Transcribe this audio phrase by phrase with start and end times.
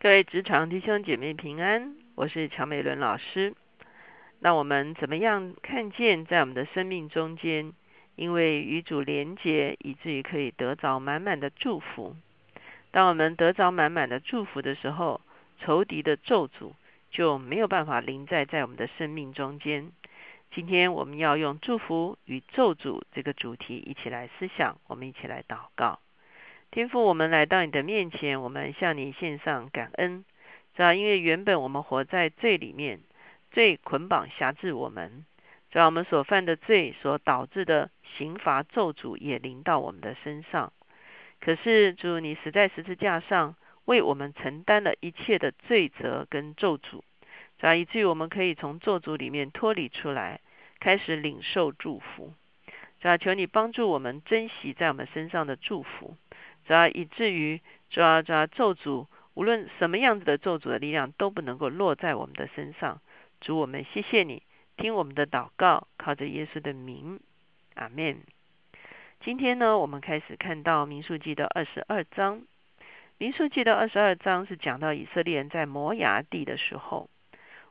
[0.00, 3.52] 各位职场弟兄姐妹平安，我是乔美伦老师。
[4.38, 7.72] 那我们怎么样看见在我们的生命中间，
[8.14, 12.14] 因为与主连结，以至于可以得着满满的祝福？
[12.92, 15.20] 当我们得着满满的祝福的时候，
[15.58, 16.74] 仇敌的咒诅
[17.10, 19.90] 就没有办法临在在我们的生命中间。
[20.52, 25.98] 今天我们要用祝福与咒诅这个主题一起来思想，我们一起来祷告。
[26.70, 30.24] 天父，我们来到你的面前，我们向你献上感恩，
[30.74, 33.00] 主要因为原本我们活在罪里面，
[33.50, 35.24] 罪捆绑辖制我们，
[35.70, 40.72] 主要我们所犯的罪所导致的刑罚咒诅也临到我们的身上。
[41.40, 43.56] 可是主，你死在十字架上，
[43.86, 47.00] 为我们承担了一切的罪责跟咒诅，
[47.58, 50.40] 主要以至于我们可以从咒诅里面脱离出来，
[50.80, 52.34] 开始领受祝福。
[53.00, 56.16] 主要求你帮助我们珍惜在我们身上的祝福。
[56.68, 63.00] 主要以至于主要主要咒诅，无论什么样子的咒诅的力量都不能够落在我们的身上。
[63.40, 64.42] 主，我们谢谢你，
[64.76, 67.20] 听我们的祷告，靠着耶稣的名，
[67.74, 68.18] 阿门。
[69.20, 72.42] 今天呢，我们开始看到民数记的二十二章。
[73.16, 77.08] 民数记的二十二章是讲到以色列人在摩崖地的时候，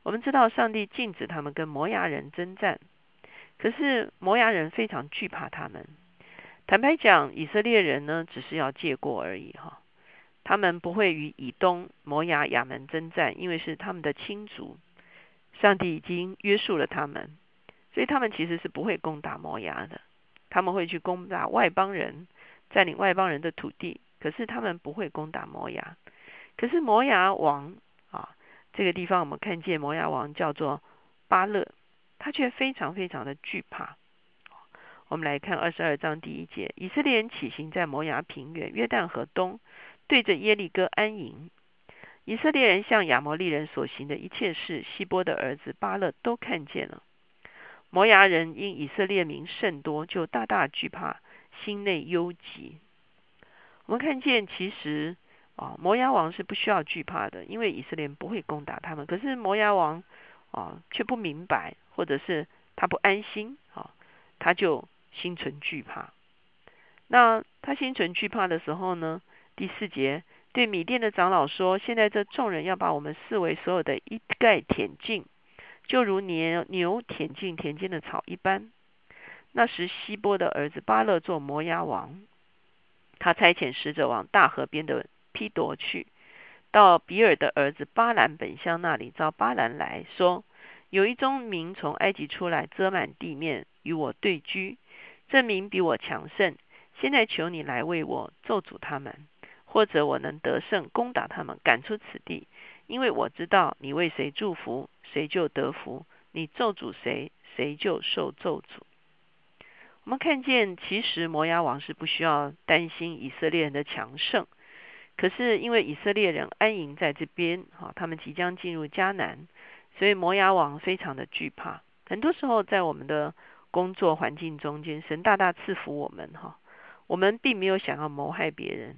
[0.02, 2.80] 我们知道上帝禁止他们跟摩崖人征战，
[3.60, 5.86] 可是摩崖人非常惧怕他们。
[6.68, 9.80] 坦白讲，以色列人呢，只是要借过而已哈。
[10.44, 14.78] 他们不会与以东、摩押、亚门征战，因为是他们的亲族。
[15.62, 17.38] 上帝已经约束了他们，
[17.94, 20.02] 所以他们其实是不会攻打摩押的。
[20.50, 22.28] 他们会去攻打外邦人，
[22.70, 25.96] 占领外邦人的土地，可是他们不会攻打摩押。
[26.58, 27.76] 可是摩押王
[28.12, 28.36] 啊，
[28.74, 30.82] 这个地方我们看见摩押王叫做
[31.30, 31.66] 巴勒，
[32.20, 33.96] 他却非常非常的惧怕。
[35.10, 39.62] 我们来看二十二章第一节：以色列人起行在摩崖平原约旦河东，
[40.06, 41.50] 对着耶利哥安营。
[42.26, 47.04] 以色列人向亚摩利人所行的一切事，希波的儿子巴勒都看见了。
[47.90, 51.22] 摩崖人因以色列民甚多，就大大惧怕，
[51.64, 52.80] 心内忧急。
[53.86, 55.16] 我们看见，其实
[55.56, 59.06] 啊，摩崖王是不需要惧怕的，因为以色列人不会攻打他们。
[59.06, 60.04] 可是摩崖王
[60.52, 62.46] 啊，却不明白，或者是
[62.76, 63.92] 他不安心啊，
[64.38, 64.86] 他就。
[65.12, 66.14] 心存惧怕，
[67.08, 69.22] 那他心存惧怕的时候呢？
[69.56, 70.24] 第四节
[70.54, 75.26] 对米店的长老说：“现在这众人要把我们视为所有的一概舔尽，
[75.88, 78.70] 就如牛牛舔尽田间的草一般。”
[79.54, 82.22] 那时希波的儿子巴勒做摩押王，
[83.18, 86.06] 他差遣使者往大河边的批夺去，
[86.70, 90.44] 到比尔的儿子巴兰本乡那里，召巴兰来说
[90.92, 94.78] ：“有一宗民从埃及出来，遮满地面，与我对居。”
[95.30, 96.56] 证明比我强盛，
[97.00, 99.28] 现在求你来为我咒诅他们，
[99.66, 102.48] 或者我能得胜攻打他们，赶出此地。
[102.88, 108.82] 因为我知道你为谁祝福，谁就得福；你咒诅谁，谁就受咒诅。
[110.06, 114.48] 我们看见，其实摩押王是不需要担心以色列人的强盛，
[115.18, 119.50] 可是因为以色列人安营在这边，哈，他们即将进入迦南，
[120.00, 121.82] 所以摩押王非常的惧怕。
[122.06, 123.34] 很多时候，在我们的
[123.72, 126.58] 工作环境中间，神大大赐福我们哈。
[127.08, 128.98] 我们并没有想要谋害别人，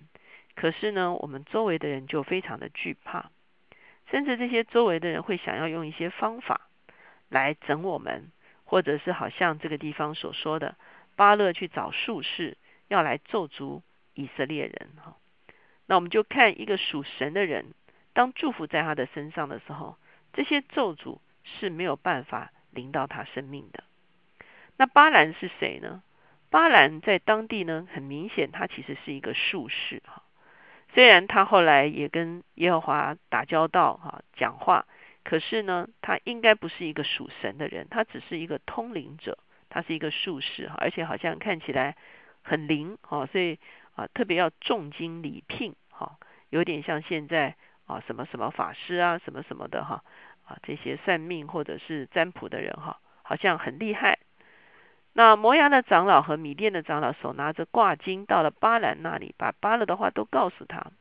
[0.55, 3.29] 可是呢，我们周围的人就非常的惧怕，
[4.09, 6.61] 甚至这些周围的人会想要用一些方法
[7.29, 8.31] 来整我们，
[8.63, 10.75] 或者是好像这个地方所说的，
[11.15, 12.57] 巴勒去找术士
[12.87, 13.81] 要来咒诅
[14.15, 15.15] 以色列人哈。
[15.85, 17.73] 那我们就看一个属神的人，
[18.13, 19.97] 当祝福在他的身上的时候，
[20.33, 23.83] 这些咒诅是没有办法临到他生命的。
[24.79, 26.01] 那巴兰是谁呢？
[26.49, 30.23] 巴兰在当地呢，很明显他其实是一个术士哈。
[30.93, 34.85] 虽然他后来也跟耶和华打交道哈，讲话，
[35.25, 39.37] 可是呢，他应该不是一个属神的人，他只是一个通灵者，
[39.67, 41.97] 他是一个术士哈，而且好像看起来
[42.41, 43.59] 很灵哈，所以
[43.95, 46.17] 啊，特别要重金礼聘哈，
[46.51, 50.05] 有点像现在啊什么什么法师啊，什么什么的哈
[50.47, 54.19] 啊，这些算命或者是占卜的人哈，好像很厉害。
[55.19, 60.93] 那摩崖的长老和米甸的长老手拿着挂金，到了巴兰那里，把巴勒的话都告诉他。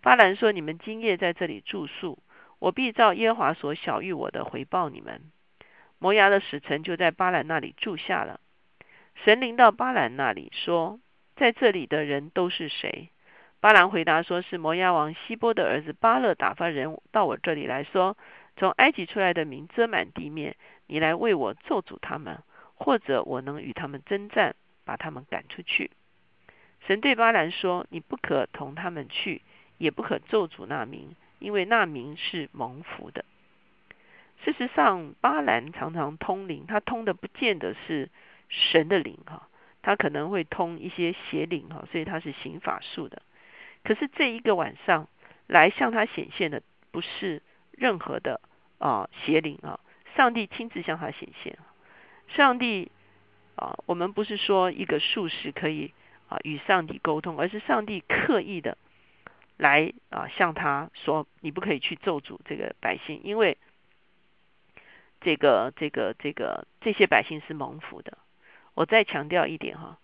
[0.00, 2.20] 巴兰说：“你们今夜在这里住宿，
[2.60, 5.20] 我必照耶和华所晓谕我的回报你们。”
[5.98, 8.38] 摩崖的使臣就在巴兰那里住下了。
[9.24, 11.00] 神灵到巴兰那里说
[11.34, 13.10] ：“在这里的人都是谁？”
[13.58, 18.16] 巴兰回答说：“是摩崖王希波的儿子巴勒打发人到我这里来说，
[18.56, 20.54] 从埃及出来的民遮满地面，
[20.86, 22.38] 你来为我咒诅他们。”
[22.82, 24.56] 或者我能与他们征战，
[24.86, 25.90] 把他们赶出去。
[26.86, 29.42] 神对巴兰说：“你不可同他们去，
[29.76, 33.26] 也不可咒诅那名，因为那名是蒙福的。
[34.42, 38.08] 事实上，巴兰常常通灵，他通的不见得是
[38.48, 39.46] 神的灵哈，
[39.82, 43.20] 他可能会通一些邪灵哈，所以他是行法术的。
[43.84, 45.06] 可是这一个晚上
[45.46, 47.42] 来向他显现的，不是
[47.72, 48.40] 任何的
[48.78, 49.78] 啊邪灵啊，
[50.16, 51.58] 上帝亲自向他显现。
[52.34, 52.90] 上帝
[53.56, 55.92] 啊，我们不是说一个术士可以
[56.28, 58.76] 啊与上帝沟通，而是上帝刻意的
[59.56, 63.58] 来啊向他说，你不可以去咒诅这个百姓，因为。
[65.22, 68.16] 这个这个这个这些百姓是蒙福的。
[68.72, 69.98] 我再强调一点哈，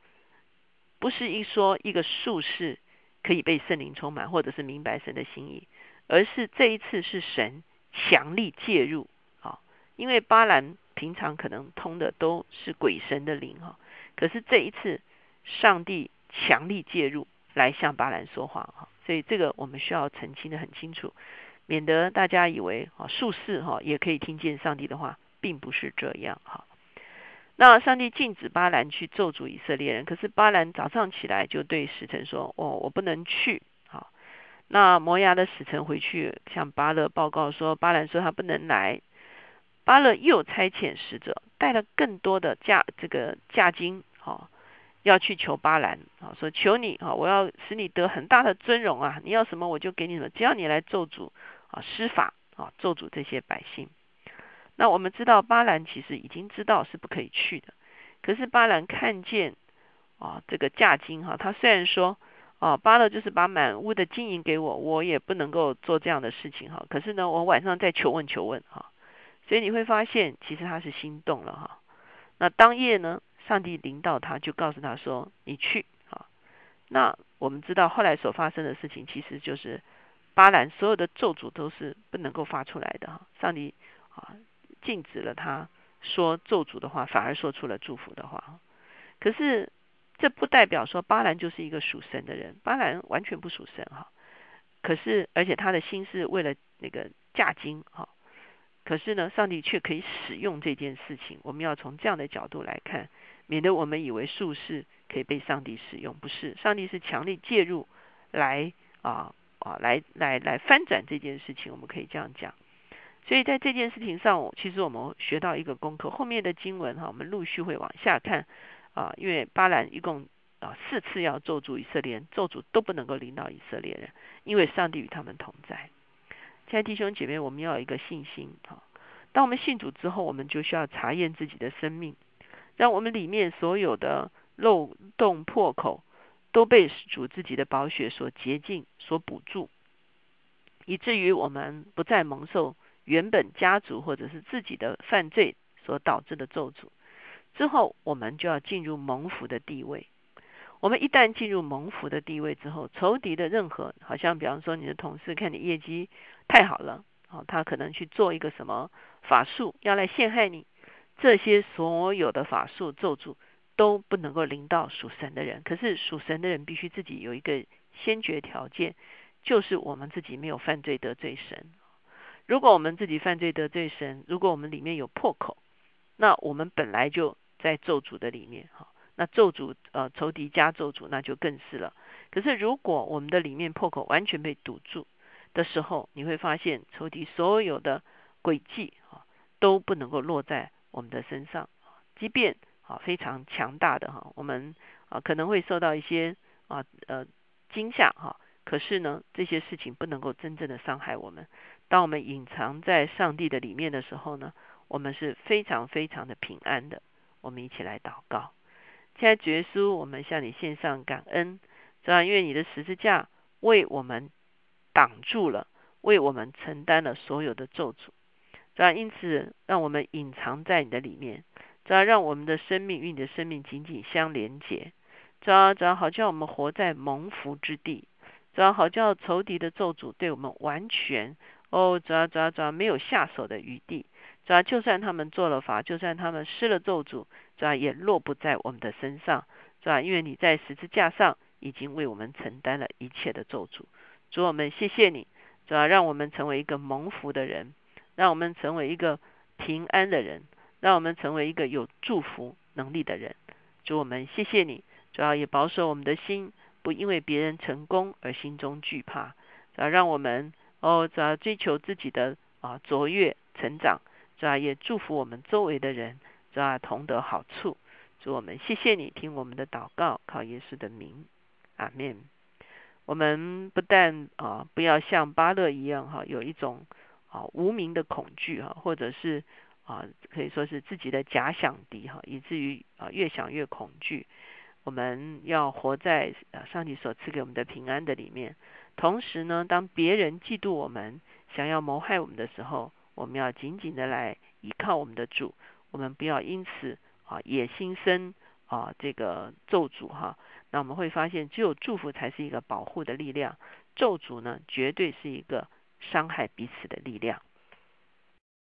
[0.98, 2.78] 不是一说一个术士
[3.22, 5.68] 可以被圣灵充满，或者是明白神的心意，
[6.06, 7.62] 而是这一次是神
[7.94, 9.08] 强力介入
[9.40, 9.58] 啊。
[9.96, 13.76] 因为巴兰平常可能通的都是鬼神的灵哈，
[14.16, 15.00] 可是这一次
[15.44, 21.12] 上帝强力介入来向巴兰说话哈，所以这个我们需要澄清的很清楚。
[21.66, 26.64] 免得大家以为啊术士哈也可以听见上帝的话，并不是这样哈。
[27.56, 34.10] 那上帝禁止巴兰去咒诅以色列人，可是巴兰早上起来就对使臣说：“哦，我不能去。”好，
[34.68, 39.00] 那摩押的使臣回去向巴勒报告说，巴兰说他不能来。
[39.86, 44.50] 巴勒又差遣使者带了更多的价这个价金，哈，
[45.02, 51.30] 要去求巴兰啊，说求你啊，我要使你得很大的尊荣啊，你要什么我就给你什么，只要你来咒诅。
[51.68, 53.88] 啊，施法啊，咒诅这些百姓。
[54.76, 57.74] 那我们知道巴兰其实已经知道是不可以去的，
[58.22, 59.56] 可是巴兰看见
[60.20, 62.16] 啊这个价金哈，他虽然说
[62.60, 66.86] 啊巴勒就是把满屋的金银给我，我也不能够做这样的事情哈。
[66.88, 68.92] 可是呢，我晚上再求问求问哈，
[69.48, 71.78] 所以你会发现其实他是心动了哈。
[72.38, 76.26] 那当夜呢，上帝领导他，就告诉他说你去啊。
[76.88, 79.82] 那我们知道后来所发生的事情，其实就是。
[80.36, 83.72] 巴兰所有的咒诅都是不能够发出来的哈，上帝
[84.10, 84.36] 啊
[84.82, 85.66] 禁止了他
[86.02, 88.60] 说咒诅的话，反而说出了祝福的话。
[89.18, 89.72] 可是
[90.18, 94.08] 这不代表说巴兰就是一个属神的人，巴兰完全不属神哈。
[94.82, 98.06] 可是而且他的心是为了那个嫁金哈。
[98.86, 103.10] 可是呢，上帝却可以使用这件事情，我们要从这样的角度来看，
[103.46, 107.86] 免得我们以为术士可以被上帝使用，不是，上帝是强力介入
[108.30, 108.72] 来
[109.02, 109.34] 啊。
[109.58, 112.54] 啊，来来来翻转这件事情，我们可以这样讲。
[113.26, 116.08] 所以在这件事情上，其实我们学到一个功课。
[116.10, 118.46] 后面的经文哈，我们陆续会往下看
[118.92, 119.12] 啊。
[119.16, 120.28] 因为巴兰一共
[120.60, 124.10] 啊四次要咒诅以色列人，咒诅都不能够领导以色列人，
[124.44, 125.90] 因为上帝与他们同在。
[126.76, 128.82] 亲爱弟兄姐妹，我们要有一个信心啊。
[129.32, 132.14] 当我们信主之后，我们就需要查验自己的生命，
[132.76, 136.02] 让我们里面所有的漏洞破口。
[136.52, 139.70] 都被主自己的宝血所洁净、所补助，
[140.84, 145.54] 以至于我们不再蒙受原本家族或者是自己的犯罪
[145.86, 146.88] 所导致的咒诅。
[147.54, 150.06] 之后，我们就要进入蒙福的地位。
[150.80, 156.08] 我们一旦进入蒙福的地位之后，仇敌的任何，好像比方说你的同事看你业绩
[156.48, 158.90] 太好了，哦，他可能去做一个什么
[159.22, 160.66] 法术要来陷害你，
[161.18, 163.36] 这些所有的法术咒诅。
[163.78, 167.62] 都不能够临到属神的人，可是属神的人必须自己有一个
[167.92, 168.94] 先决条件，
[169.42, 171.66] 就是我们自己没有犯罪得罪神。
[172.46, 175.58] 如果我们自己犯罪得罪神，如果我们里面有破口，
[176.16, 181.92] 那我们本来就在咒诅的里面，哈，那咒诅呃仇敌加咒诅，那就更是了。
[182.30, 185.06] 可是如果我们的里面破口完全被堵住
[185.56, 188.04] 的时候，你会发现仇敌所有的
[188.44, 189.26] 诡计啊
[189.58, 191.68] 都不能够落在我们的身上，
[192.14, 192.54] 即便。
[192.88, 194.76] 啊，非常强大的哈，我们
[195.08, 196.36] 啊可能会受到一些
[196.68, 197.26] 啊呃
[197.70, 201.48] 惊吓哈，可是呢，这些事情不能够真正的伤害我们。
[201.88, 204.52] 当我们隐藏在上帝的里面的时候呢，
[204.86, 207.02] 我们是非常非常的平安的。
[207.40, 208.52] 我们一起来祷告，
[209.18, 211.58] 亲爱的耶稣，我们向你献上感恩，
[212.04, 214.30] 这样因为你的十字架为我们
[214.96, 215.66] 挡住了，
[216.00, 217.96] 为我们承担了所有的咒诅，
[218.74, 221.44] 这样因此让我们隐藏在你的里面。
[221.84, 224.92] 只要让我们的生命与你的生命紧紧相连接，
[225.42, 228.08] 只要只要好叫我们活在蒙福之地，
[228.54, 231.36] 只要好叫仇敌的咒诅对我们完全
[231.68, 234.06] 哦，只要只要只要没有下手的余地，
[234.46, 237.26] 只要就算他们做了法，就算他们施了咒诅，
[237.58, 239.44] 只要也落不在我们的身上，
[239.82, 240.00] 是吧？
[240.00, 243.84] 因为你在十字架上已经为我们承担了一切的咒诅。
[244.30, 245.26] 主我们谢谢你，
[245.66, 247.74] 主要让我们成为一个蒙福的人，
[248.14, 249.18] 让我们成为一个
[249.56, 250.42] 平安的人。
[250.78, 253.34] 让我们成为一个有祝福能力的人。
[253.82, 256.52] 主我们谢谢你，主要也保守我们的心，
[256.82, 259.34] 不因为别人成功而心中惧怕。
[259.74, 264.00] 主要让我们哦，主要追求自己的啊卓越成长，
[264.38, 266.20] 主要也祝福我们周围的人，
[266.52, 267.78] 主要同得好处。
[268.20, 271.24] 主我们谢谢你听我们的祷告，靠耶稣的名，
[271.76, 272.35] 阿门。
[273.06, 276.86] 我们不但啊不要像巴勒一样哈，有一种
[277.28, 279.42] 啊无名的恐惧哈，或者是
[279.84, 284.26] 啊可以说是自己的假想敌哈，以至于啊越想越恐惧。
[284.84, 288.54] 我们要活在啊上帝所赐给我们的平安的里面。
[288.96, 291.20] 同时呢，当别人嫉妒我们、
[291.54, 295.54] 想要谋害我们的时候，我们要紧紧的来依靠我们的主。
[295.90, 298.34] 我们不要因此啊野心生
[298.66, 300.36] 啊这个咒诅哈。
[300.70, 303.56] 那我们会发现，只有祝福才是一个保护的力量，
[303.94, 305.68] 咒诅呢绝对是一个
[306.00, 307.40] 伤害彼此的力量。